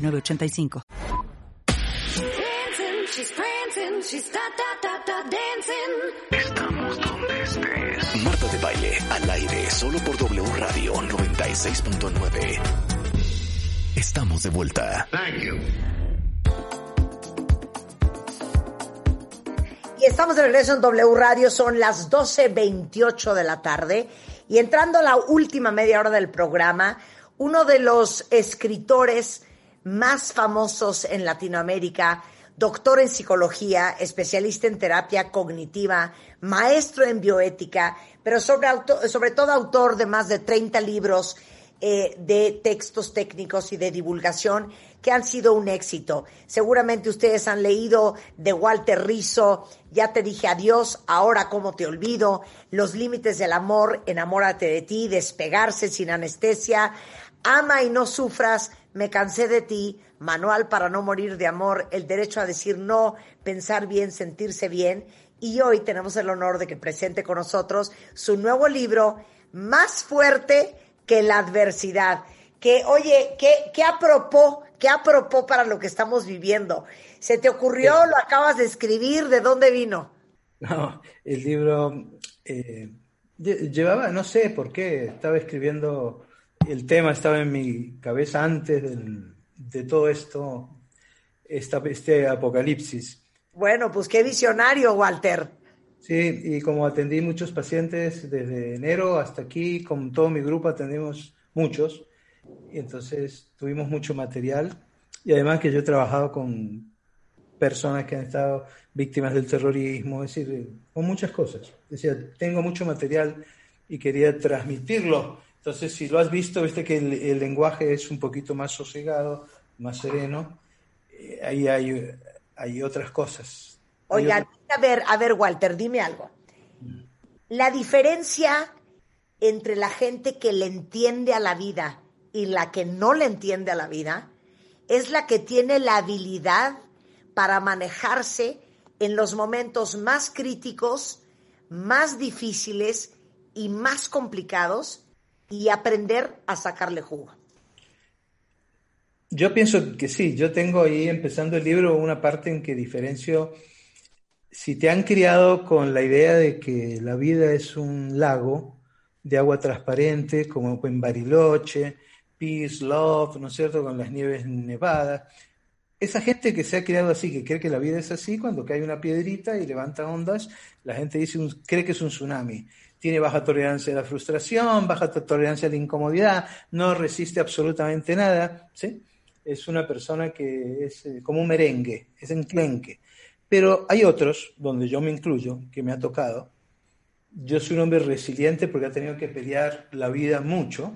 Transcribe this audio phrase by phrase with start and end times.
[0.00, 0.82] 985.
[6.30, 8.24] Estamos donde estés.
[8.24, 12.60] Marta de baile al aire solo por W Radio 96.9.
[13.96, 15.08] Estamos de vuelta.
[20.00, 24.08] Y estamos de regreso en W Radio, son las 12.28 de la tarde.
[24.48, 26.98] Y entrando a la última media hora del programa,
[27.36, 29.42] uno de los escritores
[29.84, 32.22] más famosos en Latinoamérica,
[32.56, 38.68] doctor en psicología, especialista en terapia cognitiva, maestro en bioética, pero sobre,
[39.08, 41.36] sobre todo autor de más de 30 libros
[41.80, 46.26] eh, de textos técnicos y de divulgación que han sido un éxito.
[46.46, 52.42] Seguramente ustedes han leído de Walter Rizzo, Ya te dije adiós, ahora cómo te olvido,
[52.70, 56.92] Los límites del amor, Enamórate de ti, Despegarse sin anestesia,
[57.42, 62.06] Ama y no sufras, me cansé de ti, Manual para no morir de amor, El
[62.06, 65.06] derecho a decir no, pensar bien, sentirse bien.
[65.40, 70.76] Y hoy tenemos el honor de que presente con nosotros su nuevo libro, Más fuerte
[71.06, 72.24] que la adversidad.
[72.60, 74.62] Que, oye, ¿qué, qué apropó?
[74.78, 76.84] ¿Qué apropó para lo que estamos viviendo?
[77.18, 77.94] ¿Se te ocurrió?
[78.06, 79.28] ¿Lo acabas de escribir?
[79.28, 80.10] ¿De dónde vino?
[80.60, 82.10] No, el libro
[82.44, 82.90] eh,
[83.38, 86.26] llevaba, no sé por qué, estaba escribiendo
[86.68, 88.82] el tema estaba en mi cabeza antes
[89.56, 90.80] de todo esto,
[91.44, 93.24] este apocalipsis.
[93.52, 95.50] Bueno, pues qué visionario, Walter.
[95.98, 101.34] Sí, y como atendí muchos pacientes desde enero hasta aquí, con todo mi grupo atendimos
[101.52, 102.06] muchos,
[102.72, 104.86] y entonces tuvimos mucho material,
[105.24, 106.90] y además que yo he trabajado con
[107.58, 111.70] personas que han estado víctimas del terrorismo, es decir, con muchas cosas.
[111.90, 113.44] Decía, tengo mucho material
[113.86, 118.54] y quería transmitirlo entonces, si lo has visto, viste que el, lenguaje es un poquito
[118.54, 120.58] más sosegado, más sereno.
[121.10, 122.12] Eh, ahí hay,
[122.56, 123.78] hay otras cosas.
[124.08, 126.30] Oigan, a ver, a ver, Walter, dime algo.
[127.50, 128.72] La diferencia
[129.38, 132.00] entre la gente que le entiende a la vida
[132.32, 134.30] y la que no le entiende a la vida
[134.88, 136.78] es la que tiene la habilidad
[137.34, 138.62] para manejarse
[138.98, 141.20] en los momentos más críticos,
[141.68, 143.12] más difíciles
[143.52, 145.04] y más complicados
[145.50, 147.34] y aprender a sacarle jugo.
[149.28, 153.52] Yo pienso que sí, yo tengo ahí empezando el libro una parte en que diferencio,
[154.50, 158.80] si te han criado con la idea de que la vida es un lago
[159.22, 161.96] de agua transparente, como en Bariloche,
[162.38, 165.22] Peace, Love, ¿no es cierto?, con las nieves nevadas,
[166.00, 168.64] esa gente que se ha criado así, que cree que la vida es así, cuando
[168.64, 170.48] cae una piedrita y levanta ondas,
[170.82, 172.66] la gente dice, cree que es un tsunami
[173.00, 178.68] tiene baja tolerancia a la frustración, baja tolerancia a la incomodidad, no resiste absolutamente nada,
[178.74, 179.02] ¿sí?
[179.42, 183.00] Es una persona que es eh, como un merengue, es enclenque.
[183.48, 186.52] Pero hay otros, donde yo me incluyo, que me ha tocado.
[187.32, 190.92] Yo soy un hombre resiliente porque ha tenido que pelear la vida mucho.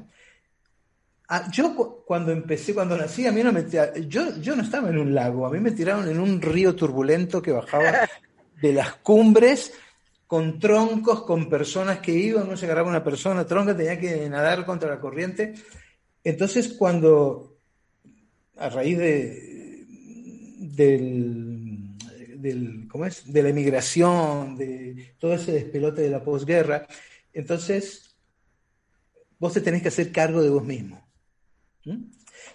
[1.26, 3.64] Ah, yo cuando empecé, cuando nací, a mí no me
[4.06, 7.40] yo, yo no estaba en un lago, a mí me tiraron en un río turbulento
[7.40, 8.06] que bajaba
[8.60, 9.72] de las cumbres
[10.26, 14.64] con troncos, con personas que iban, no se agarraba una persona, tronca, tenía que nadar
[14.64, 15.54] contra la corriente.
[16.22, 17.58] Entonces, cuando,
[18.56, 19.86] a raíz de,
[20.58, 21.96] del,
[22.88, 23.30] ¿cómo es?
[23.32, 26.86] de la emigración, de todo ese despelote de la posguerra,
[27.32, 28.16] entonces
[29.38, 31.06] vos te tenés que hacer cargo de vos mismo.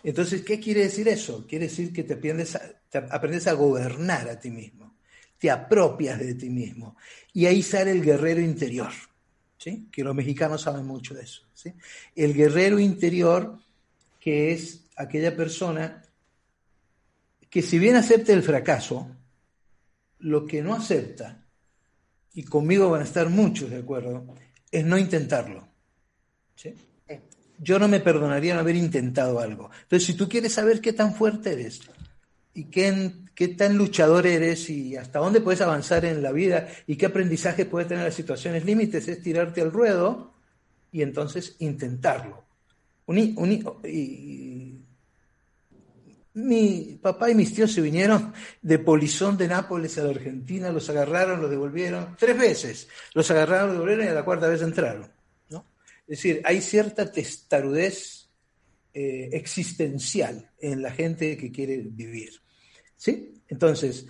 [0.03, 1.45] Entonces, ¿qué quiere decir eso?
[1.47, 2.57] Quiere decir que te aprendes
[2.89, 4.88] te aprendes a gobernar a ti mismo
[5.39, 6.97] te apropias de ti mismo.
[7.33, 8.91] Y ahí sale el guerrero interior,
[9.57, 9.87] ¿sí?
[9.91, 11.43] que los mexicanos saben mucho de eso.
[11.53, 11.73] ¿sí?
[12.15, 13.57] El guerrero interior,
[14.19, 16.03] que es aquella persona
[17.49, 19.09] que si bien acepta el fracaso,
[20.19, 21.45] lo que no acepta,
[22.33, 24.35] y conmigo van a estar muchos de acuerdo,
[24.69, 25.67] es no intentarlo.
[26.55, 26.75] ¿sí?
[27.57, 29.71] Yo no me perdonaría no haber intentado algo.
[29.83, 31.81] Entonces, si tú quieres saber qué tan fuerte eres
[32.59, 37.05] y qué, tan luchador eres y hasta dónde puedes avanzar en la vida y qué
[37.05, 40.33] aprendizaje puedes tener las situaciones límites, es tirarte al ruedo
[40.91, 42.43] y entonces intentarlo.
[46.33, 50.89] Mi papá y mis tíos se vinieron de Polizón de Nápoles a la Argentina, los
[50.89, 52.89] agarraron, los devolvieron tres veces.
[53.13, 55.09] Los agarraron, los devolvieron y a la cuarta vez entraron.
[56.07, 58.27] Es decir, hay cierta testarudez
[58.93, 62.41] eh, existencial en la gente que quiere vivir.
[62.99, 63.41] ¿Sí?
[63.47, 64.05] Entonces,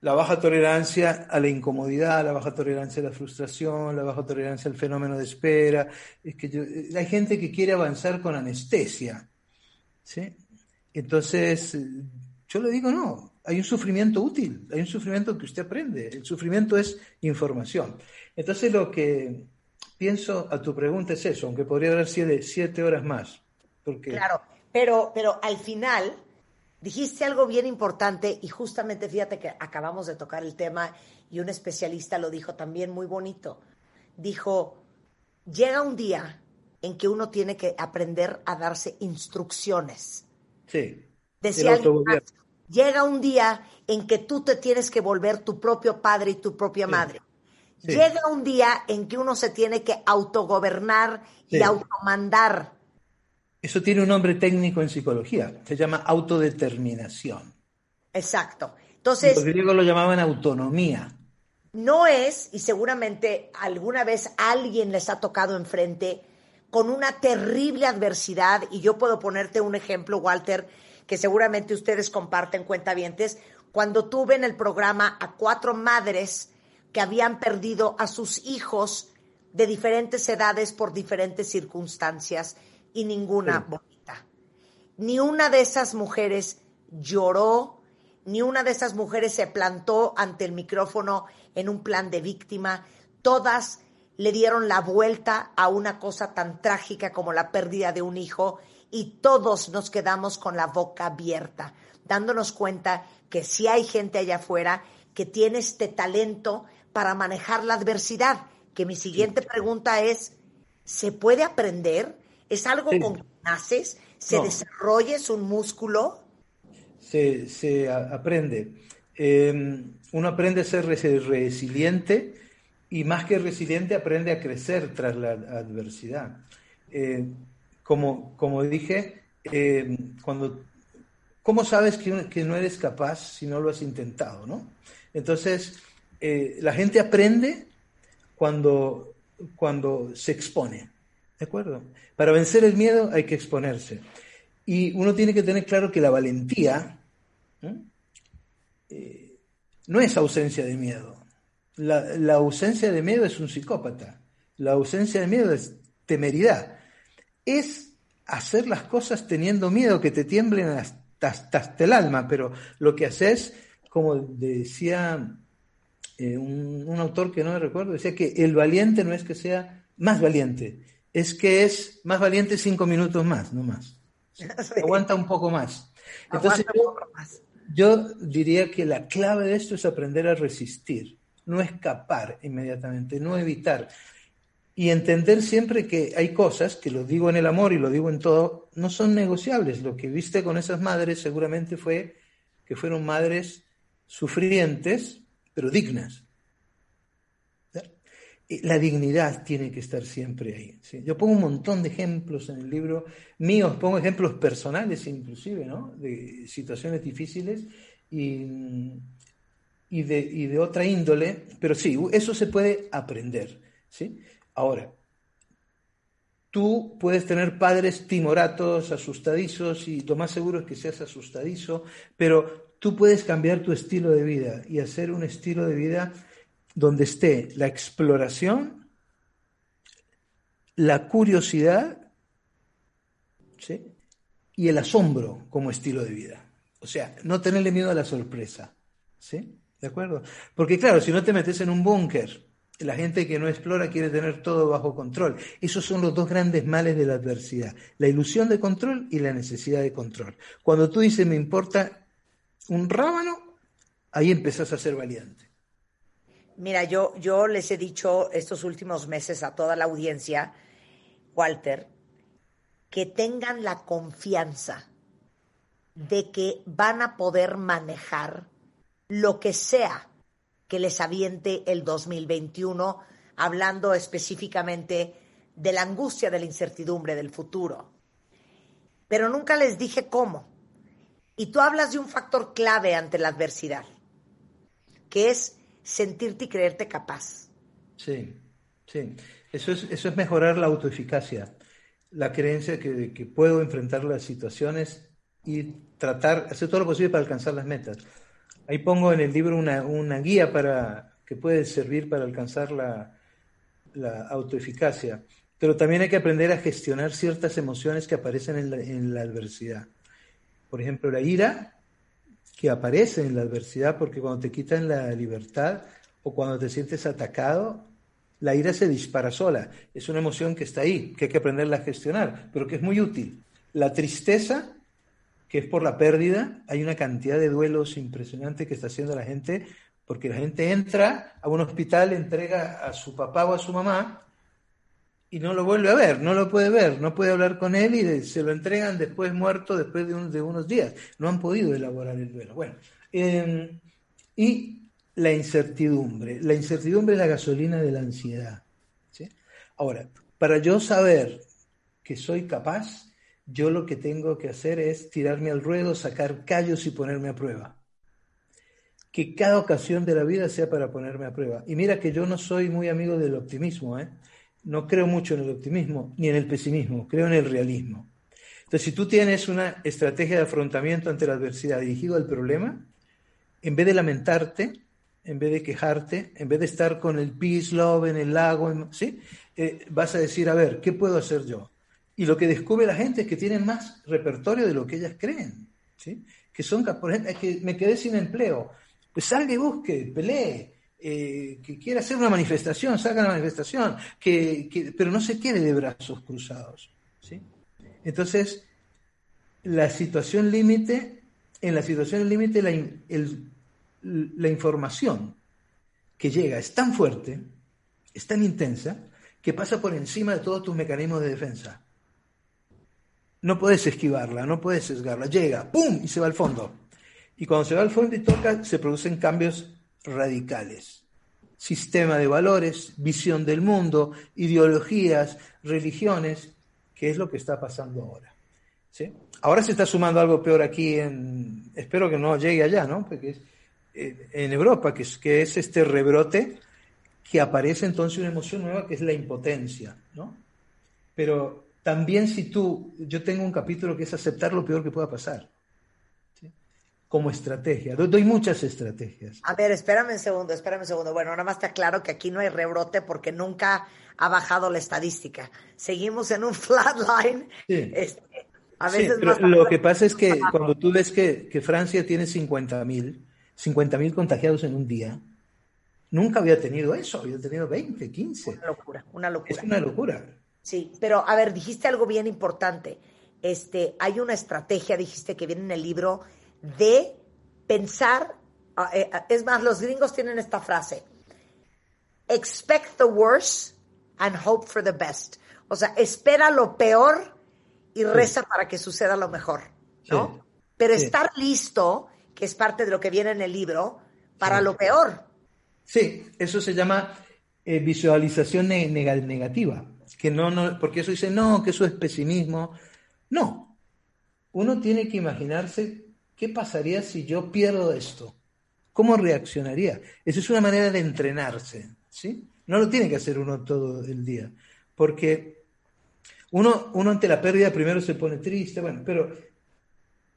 [0.00, 4.70] la baja tolerancia a la incomodidad, la baja tolerancia a la frustración, la baja tolerancia
[4.70, 5.88] al fenómeno de espera.
[6.22, 9.28] Es que eh, hay gente que quiere avanzar con anestesia.
[10.02, 10.34] ¿sí?
[10.94, 11.76] Entonces,
[12.48, 16.08] yo le digo, no, hay un sufrimiento útil, hay un sufrimiento que usted aprende.
[16.08, 17.96] El sufrimiento es información.
[18.36, 19.44] Entonces, lo que
[19.98, 23.42] pienso a tu pregunta es eso, aunque podría haber sido de siete horas más.
[23.84, 24.12] Porque...
[24.12, 24.40] Claro,
[24.72, 26.14] pero, pero al final
[26.80, 30.94] dijiste algo bien importante y justamente fíjate que acabamos de tocar el tema
[31.30, 33.60] y un especialista lo dijo también muy bonito.
[34.16, 34.82] Dijo,
[35.44, 36.42] llega un día
[36.82, 40.26] en que uno tiene que aprender a darse instrucciones
[40.70, 41.04] Sí.
[41.40, 41.78] Decía
[42.68, 46.56] llega un día en que tú te tienes que volver tu propio padre y tu
[46.56, 47.20] propia madre.
[47.82, 52.72] Llega un día en que uno se tiene que autogobernar y automandar.
[53.62, 57.52] Eso tiene un nombre técnico en psicología, se llama autodeterminación.
[58.12, 58.74] Exacto.
[58.96, 59.36] Entonces.
[59.36, 61.16] Los griegos lo llamaban autonomía.
[61.72, 66.22] No es, y seguramente alguna vez alguien les ha tocado enfrente,
[66.70, 70.68] con una terrible adversidad, y yo puedo ponerte un ejemplo, Walter,
[71.06, 73.38] que seguramente ustedes comparten cuentavientes,
[73.72, 76.50] cuando tuve en el programa a cuatro madres
[76.92, 79.12] que habían perdido a sus hijos
[79.52, 82.56] de diferentes edades por diferentes circunstancias
[82.92, 84.26] y ninguna bonita.
[84.96, 86.58] Ni una de esas mujeres
[86.90, 87.80] lloró,
[88.24, 92.86] ni una de esas mujeres se plantó ante el micrófono en un plan de víctima.
[93.22, 93.80] Todas
[94.16, 98.58] le dieron la vuelta a una cosa tan trágica como la pérdida de un hijo
[98.90, 104.36] y todos nos quedamos con la boca abierta, dándonos cuenta que si hay gente allá
[104.36, 104.82] afuera
[105.14, 108.46] que tiene este talento para manejar la adversidad.
[108.74, 110.32] Que mi siguiente pregunta es,
[110.84, 112.19] ¿se puede aprender?
[112.50, 113.96] ¿Es algo con que naces?
[114.18, 115.16] ¿Se desarrolla?
[115.16, 116.20] ¿Es un músculo?
[117.00, 118.74] Se, aprende.
[119.14, 122.34] Em, uno aprende a ser resiliente
[122.90, 126.38] y más que resiliente aprende a crecer tras la adversidad.
[126.90, 127.24] Eh,
[127.84, 130.64] como, como dije, eh, cuando,
[131.42, 134.46] ¿cómo sabes que, que, no eres capaz si no lo has intentado?
[134.46, 134.68] ¿no?
[135.14, 135.78] Entonces,
[136.20, 137.68] eh, la gente aprende
[138.34, 139.14] cuando,
[139.56, 140.90] cuando se expone.
[141.40, 141.82] ¿De acuerdo?
[142.14, 144.00] Para vencer el miedo hay que exponerse.
[144.64, 146.98] Y uno tiene que tener claro que la valentía
[149.86, 151.20] no es ausencia de miedo
[151.80, 154.20] la, ausencia de miedo es un psicópata.
[154.58, 155.76] La ausencia de miedo es
[156.06, 156.78] temeridad.
[157.44, 157.94] Es
[158.26, 163.54] hacer las cosas teniendo miedo, que te tiemblen hasta, el alma, pero lo que haces,
[163.88, 165.36] como decía
[166.18, 169.86] eh, un, autor que no me recuerdo, decía que el valiente no es que sea
[169.96, 170.80] más valiente,
[171.12, 173.98] es que es más valiente cinco minutos más, no más.
[174.76, 175.92] Aguanta un poco más.
[176.32, 176.64] Entonces,
[177.72, 181.20] yo diría que la clave de esto es aprender a resistir
[181.50, 183.88] no escapar inmediatamente, no evitar.
[184.74, 188.08] Y entender siempre que hay cosas, que lo digo en el amor y lo digo
[188.08, 189.82] en todo, no son negociables.
[189.82, 192.16] Lo que viste con esas madres seguramente fue
[192.64, 193.64] que fueron madres
[194.06, 196.24] sufrientes, pero dignas.
[198.62, 200.80] La dignidad tiene que estar siempre ahí.
[201.04, 203.04] Yo pongo un montón de ejemplos en el libro
[203.38, 205.94] míos, pongo ejemplos personales inclusive, ¿no?
[205.96, 207.66] De situaciones difíciles
[208.10, 208.44] y
[209.90, 213.60] y de, y de otra índole, pero sí, eso se puede aprender.
[213.88, 214.20] ¿sí?
[214.54, 214.92] Ahora,
[216.50, 221.82] tú puedes tener padres timoratos, asustadizos, y lo más seguro es que seas asustadizo,
[222.16, 226.12] pero tú puedes cambiar tu estilo de vida y hacer un estilo de vida
[226.74, 228.88] donde esté la exploración,
[230.76, 232.12] la curiosidad
[234.56, 236.50] y el asombro como estilo de vida.
[236.80, 238.74] O sea, no tenerle miedo a la sorpresa.
[239.18, 239.58] ¿sí?
[239.80, 240.22] ¿De acuerdo?
[240.54, 242.46] Porque claro, si no te metes en un búnker,
[242.80, 245.36] la gente que no explora quiere tener todo bajo control.
[245.60, 249.32] Esos son los dos grandes males de la adversidad, la ilusión de control y la
[249.32, 250.36] necesidad de control.
[250.62, 252.06] Cuando tú dices me importa
[252.68, 253.56] un rábano,
[254.12, 255.49] ahí empezás a ser valiente.
[256.60, 260.52] Mira, yo, yo les he dicho estos últimos meses a toda la audiencia,
[261.34, 261.88] Walter,
[262.90, 264.86] que tengan la confianza
[265.94, 268.50] de que van a poder manejar
[269.08, 270.10] lo que sea
[270.68, 272.98] que les aviente el 2021,
[273.36, 275.14] hablando específicamente
[275.56, 277.90] de la angustia de la incertidumbre del futuro.
[279.08, 280.46] Pero nunca les dije cómo.
[281.36, 283.86] Y tú hablas de un factor clave ante la adversidad,
[285.08, 287.50] que es sentirte y creerte capaz.
[287.96, 288.34] Sí,
[288.86, 289.16] sí.
[289.52, 291.56] Eso es, eso es mejorar la autoeficacia,
[292.10, 295.10] la creencia que, que puedo enfrentar las situaciones
[295.44, 295.64] y
[295.98, 297.98] tratar, hacer todo lo posible para alcanzar las metas.
[298.66, 303.18] Ahí pongo en el libro una, una guía para, que puede servir para alcanzar la,
[303.94, 305.24] la autoeficacia.
[305.58, 309.22] Pero también hay que aprender a gestionar ciertas emociones que aparecen en la, en la
[309.22, 309.88] adversidad.
[310.68, 311.79] Por ejemplo, la ira,
[312.60, 315.80] que aparece en la adversidad porque cuando te quitan la libertad
[316.22, 317.86] o cuando te sientes atacado,
[318.40, 319.70] la ira se dispara sola.
[319.94, 322.82] Es una emoción que está ahí, que hay que aprenderla a gestionar, pero que es
[322.82, 323.42] muy útil.
[323.72, 324.76] La tristeza,
[325.48, 329.24] que es por la pérdida, hay una cantidad de duelos impresionante que está haciendo la
[329.24, 329.66] gente,
[330.04, 334.26] porque la gente entra a un hospital, entrega a su papá o a su mamá
[335.30, 337.94] y no lo vuelve a ver, no lo puede ver, no puede hablar con él
[337.94, 340.92] y se lo entregan después muerto, después de, de unos días.
[341.18, 342.54] No han podido elaborar el duelo.
[342.54, 342.74] Bueno,
[343.12, 343.78] eh,
[344.34, 346.40] y la incertidumbre.
[346.42, 348.64] La incertidumbre es la gasolina de la ansiedad.
[349.10, 349.28] ¿sí?
[349.76, 351.40] Ahora, para yo saber
[352.02, 353.12] que soy capaz,
[353.46, 357.36] yo lo que tengo que hacer es tirarme al ruedo, sacar callos y ponerme a
[357.36, 357.76] prueba.
[359.12, 361.62] Que cada ocasión de la vida sea para ponerme a prueba.
[361.68, 364.08] Y mira que yo no soy muy amigo del optimismo, ¿eh?
[364.64, 368.08] No creo mucho en el optimismo ni en el pesimismo, creo en el realismo.
[368.64, 372.86] Entonces, si tú tienes una estrategia de afrontamiento ante la adversidad dirigido al problema,
[373.62, 374.80] en vez de lamentarte,
[375.24, 378.88] en vez de quejarte, en vez de estar con el peace, love en el lago,
[378.92, 379.20] ¿sí?
[379.56, 381.70] Eh, vas a decir, a ver, ¿qué puedo hacer yo?
[382.16, 385.14] Y lo que descubre la gente es que tienen más repertorio de lo que ellas
[385.18, 386.24] creen, ¿sí?
[386.52, 388.70] Que son, por ejemplo, es que me quedé sin empleo.
[389.12, 393.96] Pues salga y busque, pelee, eh, que quiera hacer una manifestación, salga a la manifestación,
[394.18, 396.90] que, que, pero no se quede de brazos cruzados.
[397.20, 397.40] ¿sí?
[398.04, 398.64] Entonces,
[399.62, 401.22] la situación límite,
[401.62, 402.70] en la situación límite, la,
[404.02, 405.34] la información
[406.18, 407.40] que llega es tan fuerte,
[408.12, 408.96] es tan intensa,
[409.40, 411.82] que pasa por encima de todos tus mecanismos de defensa.
[413.40, 416.00] No puedes esquivarla, no puedes sesgarla, llega, ¡pum!
[416.04, 416.74] y se va al fondo.
[417.38, 421.04] Y cuando se va al fondo y toca, se producen cambios radicales.
[421.56, 426.54] Sistema de valores, visión del mundo, ideologías, religiones,
[426.94, 428.34] que es lo que está pasando ahora.
[428.90, 429.12] ¿sí?
[429.42, 433.06] Ahora se está sumando algo peor aquí en, espero que no llegue allá, ¿no?
[433.06, 433.40] Porque es
[433.94, 436.58] eh, en Europa, que es, que es este rebrote,
[437.22, 440.36] que aparece entonces una emoción nueva que es la impotencia, ¿no?
[441.14, 445.10] Pero también si tú, yo tengo un capítulo que es aceptar lo peor que pueda
[445.10, 445.48] pasar
[447.10, 447.96] como estrategia.
[447.96, 449.40] Doy muchas estrategias.
[449.42, 451.12] A ver, espérame un segundo, espérame un segundo.
[451.12, 454.78] Bueno, nada más está claro que aquí no hay rebrote porque nunca ha bajado la
[454.78, 455.50] estadística.
[455.74, 457.48] Seguimos en un flatline.
[457.66, 457.90] Sí.
[457.96, 458.22] Este,
[458.78, 462.26] a veces sí, lo que pasa es que cuando tú ves que, que Francia tiene
[462.26, 463.26] 50 mil,
[463.56, 465.18] 50 mil contagiados en un día,
[466.12, 468.50] nunca había tenido eso, había tenido 20, 15.
[468.50, 469.56] Una locura, una locura.
[469.56, 470.24] Es una locura.
[470.62, 473.00] Sí, pero a ver, dijiste algo bien importante.
[473.42, 476.20] Este, hay una estrategia, dijiste que viene en el libro
[476.62, 477.16] de
[477.66, 478.34] pensar,
[478.76, 481.02] ah, eh, ah, es más, los gringos tienen esta frase,
[482.28, 483.76] expect the worst
[484.18, 485.36] and hope for the best.
[485.68, 487.36] O sea, espera lo peor
[487.94, 488.46] y reza sí.
[488.48, 489.62] para que suceda lo mejor,
[490.08, 490.34] ¿no?
[490.34, 490.42] Sí.
[490.76, 491.04] Pero sí.
[491.04, 494.00] estar listo, que es parte de lo que viene en el libro,
[494.38, 495.24] para lo peor.
[495.84, 497.14] Sí, eso se llama
[497.64, 499.84] eh, visualización negativa,
[500.18, 502.72] que no, no, porque eso dice, no, que eso es pesimismo.
[503.28, 503.76] No,
[504.52, 506.09] uno tiene que imaginarse
[506.40, 508.34] ¿qué pasaría si yo pierdo esto?
[508.94, 510.00] ¿Cómo reaccionaría?
[510.24, 512.48] Esa es una manera de entrenarse, ¿sí?
[512.66, 514.50] No lo tiene que hacer uno todo el día,
[514.94, 515.64] porque
[516.52, 519.36] uno, uno ante la pérdida primero se pone triste, bueno, pero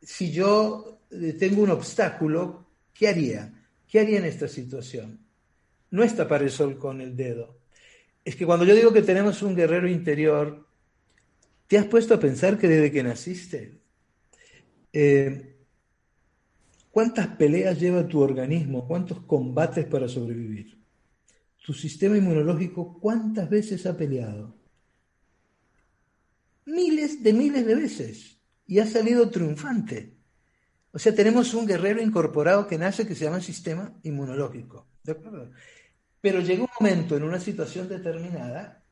[0.01, 3.53] si yo eh, tengo un obstáculo, ¿qué haría?
[3.87, 5.25] ¿Qué haría en esta situación?
[5.91, 7.59] No es tapar el sol con el dedo.
[8.25, 10.67] Es que cuando yo digo que tenemos un guerrero interior,
[11.65, 13.79] ¿te has puesto a pensar que desde que naciste,
[14.91, 15.52] eh,
[16.93, 18.87] ¿Cuántas peleas lleva tu organismo?
[18.87, 20.77] ¿Cuántos combates para sobrevivir?
[21.65, 24.55] ¿Tu sistema inmunológico cuántas veces ha peleado?
[26.65, 28.37] Miles de miles de veces.
[28.67, 30.13] Y ha salido triunfante.
[30.91, 34.85] O sea, tenemos un guerrero incorporado que nace que se llama sistema inmunológico.
[35.03, 35.49] ¿De acuerdo?
[36.21, 38.83] Pero llega un momento en una situación determinada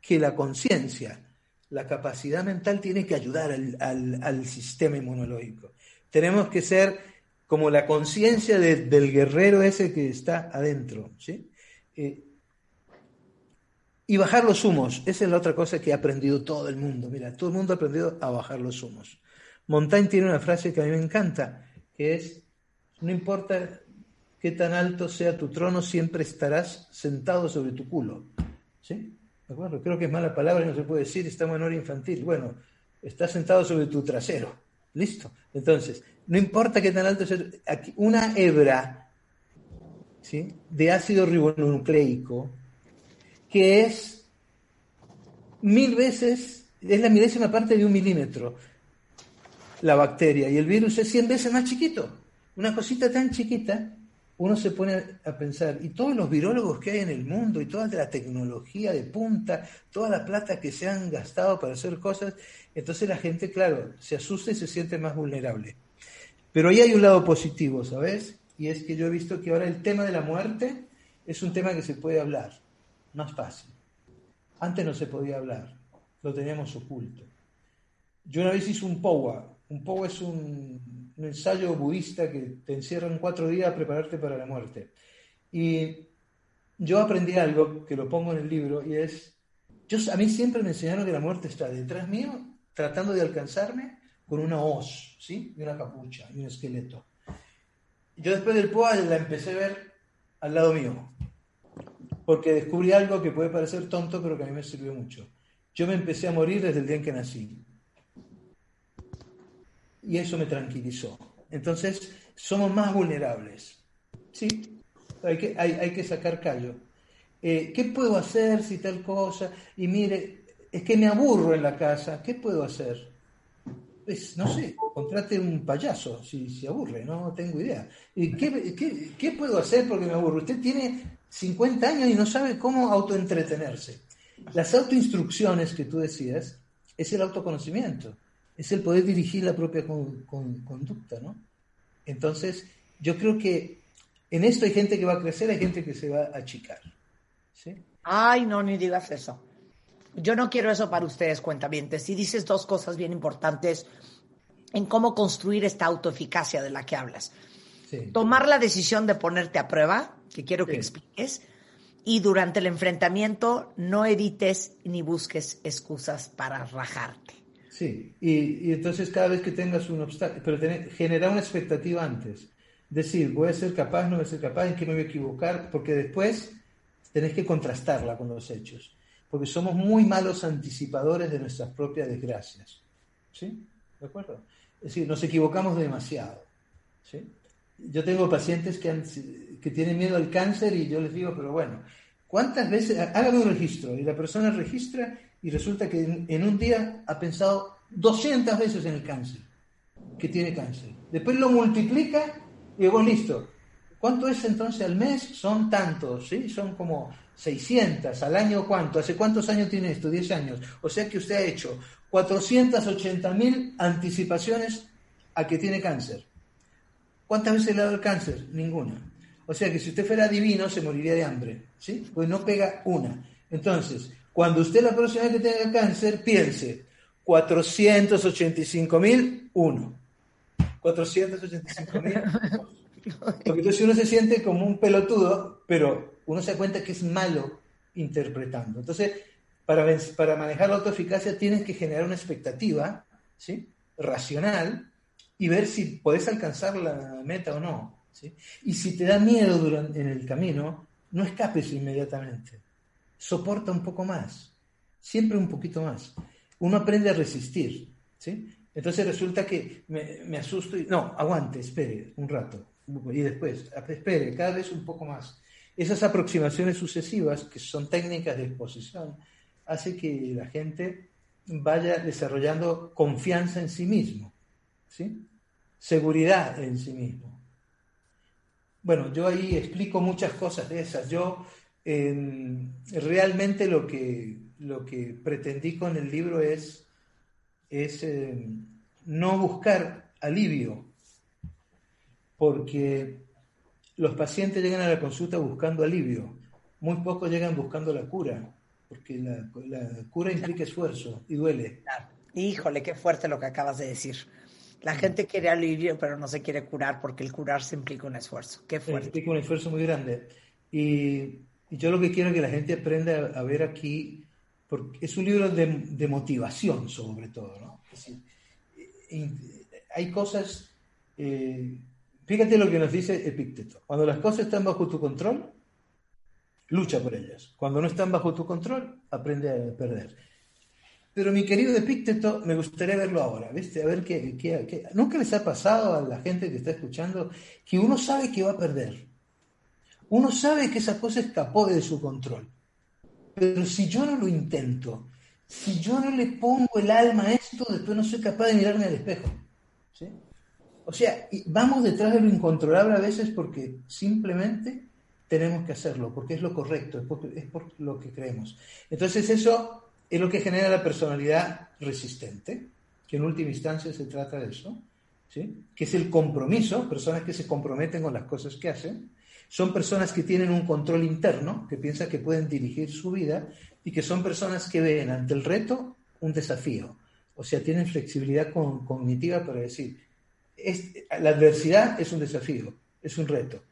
[0.00, 1.28] que la conciencia,
[1.70, 5.72] la capacidad mental tiene que ayudar al, al, al sistema inmunológico.
[6.08, 7.15] Tenemos que ser
[7.46, 11.50] como la conciencia de, del guerrero ese que está adentro, ¿sí?
[11.94, 12.24] Eh,
[14.08, 17.08] y bajar los humos, esa es la otra cosa que ha aprendido todo el mundo.
[17.10, 19.20] Mira, todo el mundo ha aprendido a bajar los humos.
[19.66, 22.42] Montaigne tiene una frase que a mí me encanta, que es,
[23.00, 23.80] no importa
[24.38, 28.26] qué tan alto sea tu trono, siempre estarás sentado sobre tu culo.
[28.80, 29.18] ¿Sí?
[29.48, 29.82] ¿De acuerdo?
[29.82, 32.24] Creo que es mala palabra no se puede decir, estamos en hora infantil.
[32.24, 32.54] Bueno,
[33.02, 34.54] estás sentado sobre tu trasero.
[34.94, 35.32] Listo.
[35.52, 39.08] Entonces, no importa qué tan alto sea, aquí, una hebra
[40.70, 42.50] de ácido ribonucleico,
[43.48, 44.26] que es
[45.62, 48.56] mil veces, es la milésima parte de un milímetro
[49.82, 52.08] la bacteria y el virus es 100 veces más chiquito.
[52.56, 53.94] Una cosita tan chiquita,
[54.38, 57.66] uno se pone a pensar, y todos los virólogos que hay en el mundo, y
[57.66, 62.34] toda la tecnología de punta, toda la plata que se han gastado para hacer cosas,
[62.74, 65.76] entonces la gente, claro, se asusta y se siente más vulnerable.
[66.56, 68.40] Pero ahí hay un lado positivo, ¿sabes?
[68.56, 70.86] Y es que yo he visto que ahora el tema de la muerte
[71.26, 72.50] es un tema que se puede hablar,
[73.12, 73.70] más fácil.
[74.58, 75.76] Antes no se podía hablar,
[76.22, 77.24] lo teníamos oculto.
[78.24, 83.08] Yo una vez hice un POWA, un poco es un, ensayo budista que te encierra
[83.08, 84.92] en cuatro días a prepararte para la muerte.
[85.52, 86.06] Y
[86.78, 89.36] yo aprendí algo que lo pongo en el libro y es,
[89.90, 92.32] yo, a mí siempre me enseñaron que la muerte está detrás mío
[92.72, 95.54] tratando de alcanzarme con una hoz, ¿sí?
[95.56, 97.06] Y una capucha y un esqueleto.
[98.16, 99.92] Yo después del POA la empecé a ver
[100.40, 101.12] al lado mío,
[102.24, 105.28] porque descubrí algo que puede parecer tonto, pero que a mí me sirvió mucho.
[105.74, 107.66] Yo me empecé a morir desde el día en que nací
[110.06, 111.18] y eso me tranquilizó.
[111.50, 113.78] Entonces, somos más vulnerables.
[114.32, 114.80] ¿Sí?
[115.22, 116.74] Hay que, hay, que sacar callo.
[117.42, 119.52] Eh, ¿Qué puedo hacer si tal cosa?
[119.76, 122.22] Y mire, es que me aburro en la casa.
[122.22, 123.15] ¿Qué puedo hacer?
[124.06, 127.88] Pues, no sé, contrate un payaso si se aburre, no tengo idea.
[128.14, 130.38] ¿Qué, qué, puedo hacer porque me aburro?
[130.38, 134.00] Usted tiene 50 años y no sabe cómo autoentretenerse.
[134.54, 136.58] Las autoinstrucciones que tú decías
[136.96, 138.16] es el autoconocimiento
[138.56, 141.36] es el poder dirigir la propia conducta, ¿no?
[142.06, 142.66] Entonces,
[143.00, 143.80] yo creo que
[144.30, 146.80] en esto hay gente que va a crecer, hay gente que se va a achicar.
[147.52, 147.74] ¿sí?
[148.02, 149.40] Ay, no, ni digas eso.
[150.16, 152.02] Yo no quiero eso para ustedes, cuentavientes.
[152.02, 153.86] Si dices dos cosas bien importantes
[154.72, 157.32] en cómo construir esta autoeficacia de la que hablas.
[158.12, 161.42] Tomar la decisión de ponerte a prueba, que quiero que expliques,
[162.04, 167.34] y durante el enfrentamiento no evites ni busques excusas para rajarte.
[167.70, 172.48] Sí, y, entonces cada vez que tengas un obstáculo, pero tener, generar una expectativa antes.
[172.88, 175.06] Decir, voy a ser capaz, no voy a ser capaz, en qué me voy a
[175.06, 176.52] equivocar, porque después
[177.12, 178.96] tenés que contrastarla con los hechos.
[179.30, 182.80] Porque somos muy malos anticipadores de nuestras propias desgracias.
[183.32, 183.66] ¿Sí?
[184.00, 184.42] ¿De acuerdo?
[184.76, 186.42] Es decir, nos equivocamos demasiado.
[187.02, 187.26] ¿Sí?
[187.78, 191.82] Yo tengo pacientes que, que tienen miedo al cáncer y yo les digo, pero bueno,
[192.26, 192.98] ¿cuántas veces?
[192.98, 197.76] Hágame un registro y la persona registra y resulta que en, un día ha pensado
[197.90, 199.40] 200 veces en el cáncer,
[200.18, 200.90] que tiene cáncer.
[201.12, 202.24] Después lo multiplica
[202.78, 203.50] y digo, listo.
[203.98, 205.22] ¿Cuánto es entonces al mes?
[205.22, 206.48] Son tantos, ¿sí?
[206.48, 208.20] Son como 600.
[208.22, 208.98] ¿Al año cuánto?
[208.98, 210.10] ¿Hace cuántos años tiene esto?
[210.10, 210.58] 10 años.
[210.80, 211.78] O sea que usted ha hecho
[212.10, 214.86] 480 mil anticipaciones
[215.34, 216.24] a que tiene cáncer.
[217.26, 218.46] ¿Cuántas veces le ha dado el cáncer?
[218.52, 218.94] Ninguna.
[219.46, 222.10] O sea que si usted fuera divino se moriría de hambre, ¿sí?
[222.12, 223.24] Pues no pega una.
[223.50, 226.86] Entonces, cuando usted la próxima vez que tenga cáncer, piense
[227.24, 229.96] 485.000, uno.
[230.82, 232.68] 485.000.
[233.44, 237.02] Porque entonces uno se siente como un pelotudo, pero uno se da cuenta que es
[237.02, 237.60] malo
[237.94, 238.80] interpretando.
[238.80, 239.12] Entonces,
[239.64, 239.84] para,
[240.16, 243.04] para manejar la autoeficacia tienes que generar una expectativa
[243.36, 243.72] ¿sí?
[243.96, 244.92] racional
[245.38, 248.04] y ver si podés alcanzar la meta o no.
[248.12, 248.34] ¿sí?
[248.64, 252.66] Y si te da miedo durante, en el camino, no escapes inmediatamente
[253.18, 254.54] soporta un poco más,
[255.00, 256.14] siempre un poquito más.
[256.58, 258.48] Uno aprende a resistir, ¿sí?
[258.74, 262.64] Entonces resulta que me, asusto y, no, aguante, espere un rato,
[263.10, 265.40] y después, espere, cada vez un poco más.
[265.76, 269.16] Esas aproximaciones sucesivas, que son técnicas de exposición,
[269.66, 271.10] hace que la gente
[271.46, 274.32] vaya desarrollando confianza en sí mismo,
[274.88, 275.26] ¿sí?
[275.78, 277.40] Seguridad en sí mismo.
[278.82, 281.10] Bueno, yo ahí explico muchas cosas de esas.
[281.10, 281.44] Yo
[281.84, 286.86] realmente lo que, lo que pretendí con el libro es,
[287.68, 288.48] es eh,
[289.04, 290.84] no buscar alivio,
[292.36, 293.25] porque
[293.96, 296.38] los pacientes llegan a la consulta buscando alivio,
[296.80, 298.54] muy pocos llegan buscando la cura,
[298.88, 299.48] porque la,
[300.10, 301.82] cura implica esfuerzo y duele.
[302.34, 304.16] Híjole, qué fuerte lo que acabas de decir.
[304.82, 308.62] La gente quiere alivio, pero no se quiere curar porque el curarse implica un esfuerzo.
[308.68, 309.08] Qué fuerte.
[309.08, 310.28] Implica un esfuerzo muy grande.
[310.70, 314.24] Y y yo lo que quiero es que la gente aprenda a, ver aquí,
[314.68, 317.80] porque es un libro de, motivación sobre todo, ¿no?
[319.94, 320.70] hay cosas,
[321.16, 321.80] eh,
[322.26, 325.52] fíjate lo que nos dice Epicteto, cuando las cosas están bajo tu control,
[326.68, 330.16] lucha por ellas, cuando no están bajo tu control, aprende a perder.
[331.16, 333.82] Pero mi querido Epicteto, me gustaría verlo ahora, ¿viste?
[333.82, 337.30] A ver qué, qué, ¿Nunca les ha pasado a la gente que está escuchando
[337.64, 339.06] que uno sabe que va a perder?
[340.10, 342.46] Uno sabe que esa cosa escapó de su control.
[343.34, 345.08] Pero si yo no lo intento,
[345.46, 348.84] si yo no le pongo el alma a esto, después no soy capaz de mirarme
[348.84, 349.30] al espejo.
[349.92, 350.08] ¿sí?
[350.88, 354.84] O sea, vamos detrás de lo incontrolable a veces porque simplemente
[355.26, 358.56] tenemos que hacerlo, porque es lo correcto, es, es por lo que creemos.
[358.88, 362.68] Entonces eso es lo que genera la personalidad resistente,
[363.08, 364.80] que en última instancia se trata de eso,
[365.28, 365.64] ¿sí?
[365.74, 369.10] que es el compromiso, personas que se comprometen con las cosas que hacen,
[369.48, 373.48] son personas que tienen un control interno, que piensan que pueden dirigir su vida
[373.82, 376.96] y que son personas que ven ante el reto un desafío,
[377.34, 380.05] o sea, tienen flexibilidad cognitiva para decir,
[381.20, 383.62] la adversidad es un desafío, es un reto,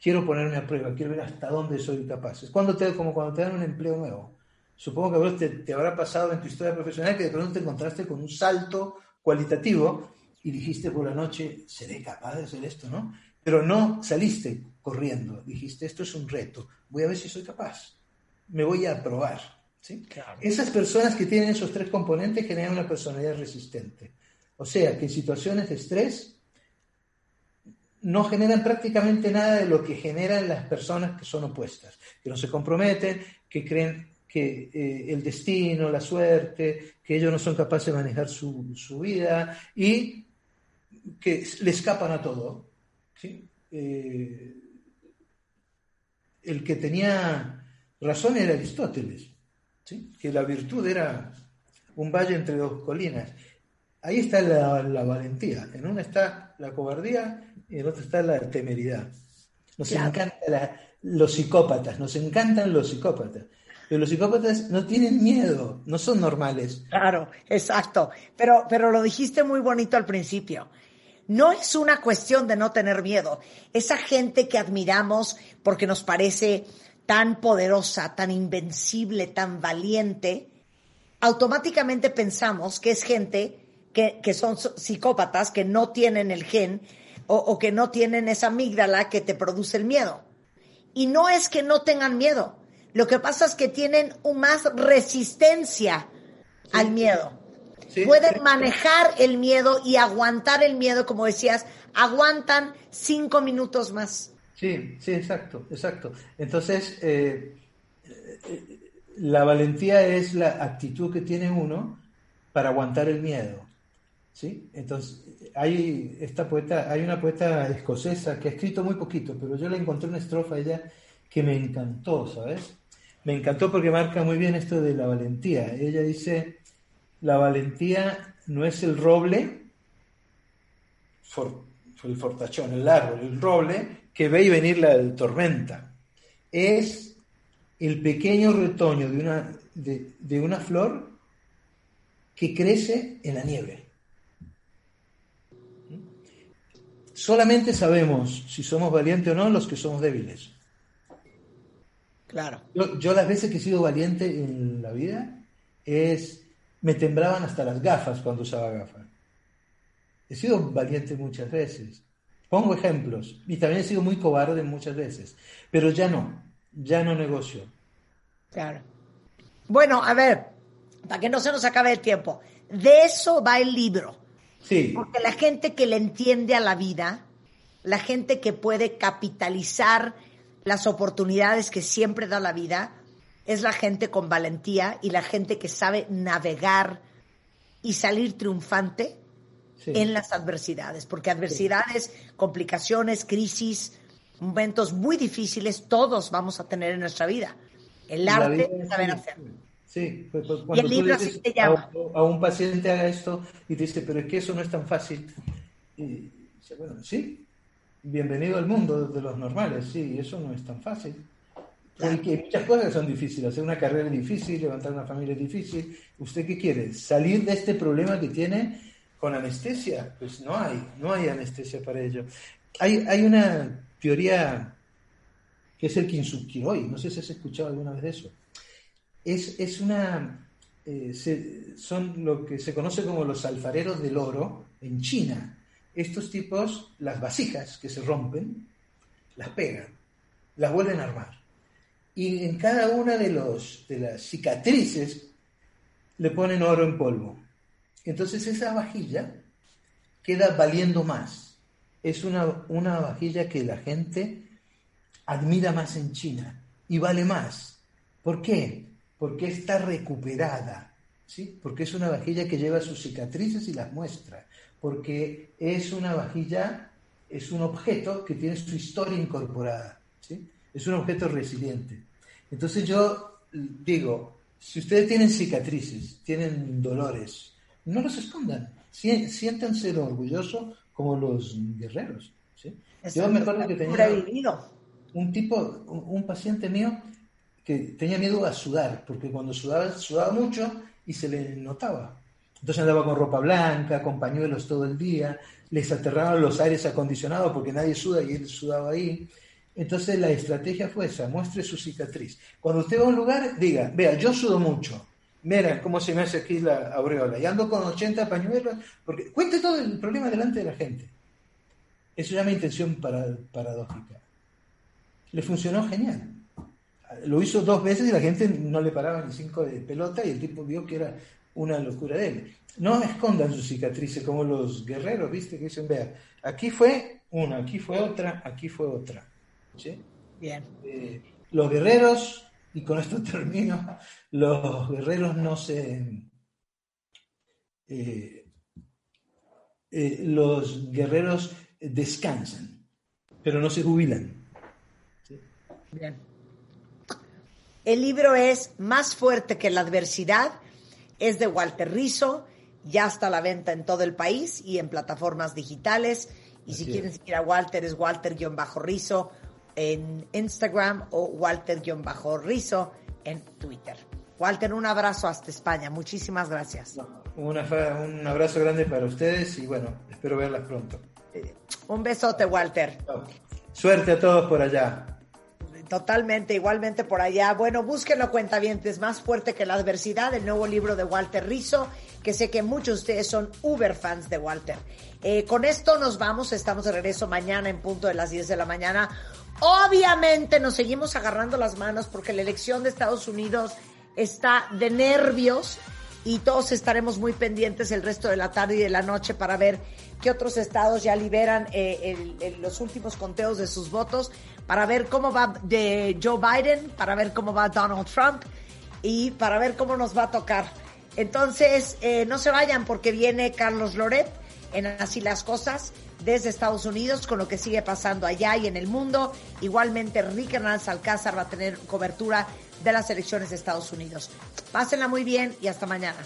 [0.00, 2.42] quiero ponerme a prueba, quiero ver hasta dónde soy capaz.
[2.42, 4.34] Es cuando te, como cuando te dan un empleo nuevo
[4.76, 7.60] Supongo que a vos te, habrá pasado en tu historia profesional que de pronto te
[7.60, 12.88] encontraste con un salto cualitativo y dijiste por la noche, seré capaz de hacer esto,
[12.90, 13.16] ¿no?
[13.42, 17.96] Pero no saliste corriendo, dijiste, esto es un reto, voy a ver si soy capaz,
[18.48, 19.40] me voy a probar.
[19.80, 20.06] ¿sí?
[20.40, 24.12] Esas personas que tienen esos tres componentes generan una personalidad resistente.
[24.56, 26.36] O sea, que situaciones de estrés
[28.02, 32.36] no generan prácticamente nada de lo que generan las personas que son opuestas, que no
[32.36, 37.86] se comprometen, que creen que eh, el destino, la suerte, que ellos no son capaces
[37.86, 40.26] de manejar su, vida y
[41.20, 42.70] que le escapan a todo.
[43.70, 44.54] Eh,
[46.42, 47.64] el que tenía
[48.00, 49.30] razón era Aristóteles,
[50.18, 51.32] que la virtud era
[51.96, 53.32] un valle entre dos colinas.
[54.04, 59.08] Ahí está la, valentía, en una está la cobardía y en otra está la temeridad.
[59.78, 60.32] Nos encantan
[61.00, 63.44] los psicópatas, nos encantan los psicópatas.
[63.88, 66.84] Pero los psicópatas no tienen miedo, no son normales.
[66.90, 68.10] Claro, exacto.
[68.36, 70.68] Pero, pero lo dijiste muy bonito al principio.
[71.28, 73.40] No es una cuestión de no tener miedo.
[73.72, 76.66] Esa gente que admiramos porque nos parece
[77.06, 80.50] tan poderosa, tan invencible, tan valiente,
[81.20, 83.63] automáticamente pensamos que es gente
[83.94, 86.82] que, que son psicópatas, que no tienen el gen
[87.26, 90.22] o, o que no tienen esa amígdala que te produce el miedo.
[90.92, 92.58] Y no es que no tengan miedo
[92.94, 96.06] lo que pasa es que tienen más resistencia
[96.72, 97.32] al miedo.
[98.06, 104.32] Pueden manejar el miedo y aguantar el miedo, como decías, aguantan cinco minutos más.
[104.54, 106.12] Sí, sí, exacto, exacto.
[106.38, 107.56] Entonces, eh,
[108.04, 112.00] eh, la valentía es la actitud que tiene uno
[112.52, 113.68] para aguantar el miedo.
[114.34, 114.68] ¿Sí?
[114.74, 119.70] Entonces, hay, esta poeta, hay una poeta escocesa que ha escrito muy poquito, pero yo
[119.70, 120.82] le encontré una estrofa a ella
[121.30, 122.74] que me encantó, ¿sabes?
[123.24, 125.74] me encantó porque marca muy bien esto de la valentía.
[125.74, 126.58] Ella dice,
[127.22, 129.62] la valentía no es el roble,
[132.04, 135.94] el fortachón, el árbol, el roble, que ve y venir la tormenta.
[136.52, 137.16] Es
[137.78, 141.10] el pequeño retoño de una, de una flor
[142.36, 143.83] que crece en la nieve.
[147.14, 150.50] Solamente sabemos si somos valientes o no los que somos débiles.
[152.26, 152.60] Claro.
[152.98, 155.38] Yo, las veces que he sido valiente en la vida
[155.84, 156.42] es
[156.80, 159.06] me temblaban hasta las gafas cuando usaba gafas.
[160.28, 162.02] He sido valiente muchas veces.
[162.48, 163.40] Pongo ejemplos.
[163.46, 165.36] Y también he sido muy cobarde muchas veces.
[165.70, 166.42] Pero ya no.
[166.72, 167.62] Ya no negocio.
[168.50, 168.80] Claro.
[169.68, 170.46] Bueno, a ver,
[171.08, 172.40] para que no se nos acabe el tiempo.
[172.68, 174.23] De eso va el libro.
[174.64, 174.92] Sí.
[174.94, 177.26] Porque la gente que le entiende a la vida,
[177.82, 180.14] la gente que puede capitalizar
[180.64, 182.92] las oportunidades que siempre da la vida,
[183.44, 187.02] es la gente con valentía y la gente que sabe navegar
[187.82, 189.18] y salir triunfante
[189.86, 193.92] en las adversidades, porque adversidades, complicaciones, crisis,
[194.40, 197.54] momentos muy difíciles, todos vamos a tener en nuestra vida.
[198.08, 199.36] El arte es saber hacer.
[199.94, 201.88] Sí, pues, pues, cuando y el libro te llama.
[202.14, 205.24] A, un paciente haga esto y dice, pero es que eso no es tan fácil.
[205.96, 206.04] Y
[206.60, 207.46] dice, bueno, sí,
[208.02, 211.14] bienvenido al mundo de los normales, sí, eso no es tan fácil.
[211.96, 215.38] Porque muchas cosas que son difíciles, hacer una carrera es difícil, levantar una familia es
[215.38, 215.96] difícil.
[216.18, 216.92] ¿Usted qué quiere?
[216.92, 218.80] ¿Salir de este problema que tiene
[219.20, 220.12] con anestesia?
[220.18, 222.24] Pues no hay, no hay anestesia para ello.
[222.80, 224.74] Hay, hay una teoría
[225.78, 228.32] que es el Kinsukiroi, no sé si has escuchado alguna vez de eso.
[229.24, 230.50] Es, es una,
[230.84, 235.58] eh, son lo que se conoce como los alfareros del oro, En China,
[235.94, 238.68] estos tipos, las vasijas que se rompen,
[239.36, 239.88] las pegan,
[240.56, 241.40] las vuelven a armar.
[242.14, 245.30] Y en cada una de, los, de las cicatrices
[246.18, 247.42] le ponen oro en polvo.
[248.04, 249.42] Entonces esa vajilla
[250.22, 251.56] queda valiendo más.
[252.02, 254.46] Es una, una vajilla que la gente
[255.26, 257.80] admira más en China y vale más.
[258.22, 258.93] ¿Por qué?
[259.18, 260.94] Porque está recuperada,
[261.26, 261.58] ¿sí?
[261.62, 264.46] Porque es una vajilla que lleva sus cicatrices y las muestra,
[264.80, 266.90] porque es una vajilla,
[267.28, 270.48] es un objeto que tiene su historia incorporada, ¿sí?
[270.72, 272.02] Es un objeto resiliente.
[272.50, 277.52] Entonces yo digo, si ustedes tienen cicatrices, tienen dolores,
[277.84, 282.32] no los escondan, siéntanse orgullosos como los guerreros.
[282.54, 282.74] ¿sí?
[283.14, 284.08] Yo me acuerdo que tenía
[285.12, 286.96] un tipo, un, paciente mío
[287.64, 290.70] que tenía miedo a sudar, porque cuando sudaba, sudaba mucho
[291.06, 292.20] y se le notaba.
[292.60, 295.38] Entonces andaba con ropa blanca, con pañuelos todo el día,
[295.70, 299.28] les aterraban los aires acondicionados porque nadie suda y él sudaba ahí.
[299.74, 302.38] Entonces la estrategia fue esa, muestre su cicatriz.
[302.60, 305.06] Cuando usted va a un lugar, diga, vea, yo sudo mucho.
[305.42, 307.38] Mira cómo se me hace aquí la aureola.
[307.38, 311.08] Y ando con 80 pañuelos, porque cuente todo el problema delante de la gente.
[312.16, 314.20] Eso se llama intención paradójica.
[315.32, 316.30] Le funcionó genial.
[317.26, 320.30] Lo hizo dos veces y la gente no le paraba ni cinco de pelota y
[320.30, 321.16] el tipo vio que era
[321.54, 322.56] una locura de él.
[322.78, 325.58] No escondan sus cicatrices como los guerreros, ¿viste?
[325.58, 329.26] Que dicen, vea, aquí fue una, aquí fue otra, aquí fue otra.
[330.40, 330.64] Bien.
[330.82, 331.22] Eh,
[331.52, 333.98] los guerreros, y con esto termino,
[334.32, 336.22] los guerreros no se...
[337.86, 338.40] Eh,
[339.90, 342.84] eh, los guerreros descansan,
[343.42, 344.44] pero no se jubilan.
[345.92, 346.33] Bien.
[347.84, 350.52] El libro es Más fuerte que la adversidad,
[351.18, 352.46] es de Walter Rizzo,
[352.84, 356.28] ya está a la venta en todo el país y en plataformas digitales.
[356.66, 359.30] Y si quieren seguir a Walter, es Walter-Rizzo
[359.76, 362.92] en Instagram o Walter-Rizo
[363.24, 363.96] en Twitter.
[364.38, 365.90] Walter, un abrazo hasta España.
[365.90, 366.98] Muchísimas gracias.
[367.36, 371.00] un abrazo grande para ustedes y bueno, espero verlas pronto.
[371.88, 372.98] Un besote, Walter.
[373.72, 375.13] Suerte a todos por allá.
[375.88, 377.52] Totalmente, igualmente por allá.
[377.54, 381.88] Bueno, búsquenlo, cuentavientes, más fuerte que la adversidad, el nuevo libro de Walter Rizzo,
[382.22, 384.76] que sé que muchos de ustedes son uber fans de Walter.
[385.22, 388.56] Eh, con esto nos vamos, estamos de regreso mañana en punto de las 10 de
[388.56, 389.10] la mañana.
[389.60, 393.72] Obviamente nos seguimos agarrando las manos porque la elección de Estados Unidos
[394.16, 395.78] está de nervios
[396.24, 399.56] y todos estaremos muy pendientes el resto de la tarde y de la noche para
[399.56, 399.78] ver
[400.22, 404.32] qué otros estados ya liberan eh, los últimos conteos de sus votos,
[404.66, 408.42] para ver cómo va de Joe Biden, para ver cómo va Donald Trump
[409.02, 410.66] y para ver cómo nos va a tocar.
[411.16, 414.26] Entonces, eh, no se vayan porque viene Carlos Loret
[414.72, 415.92] en Así las Cosas
[416.24, 419.32] desde Estados Unidos con lo que sigue pasando allá y en el mundo.
[419.60, 422.46] Igualmente, Rick Hernández Alcázar va a tener cobertura
[422.82, 424.30] de las elecciones de Estados Unidos.
[424.72, 426.18] Pásenla muy bien y hasta mañana.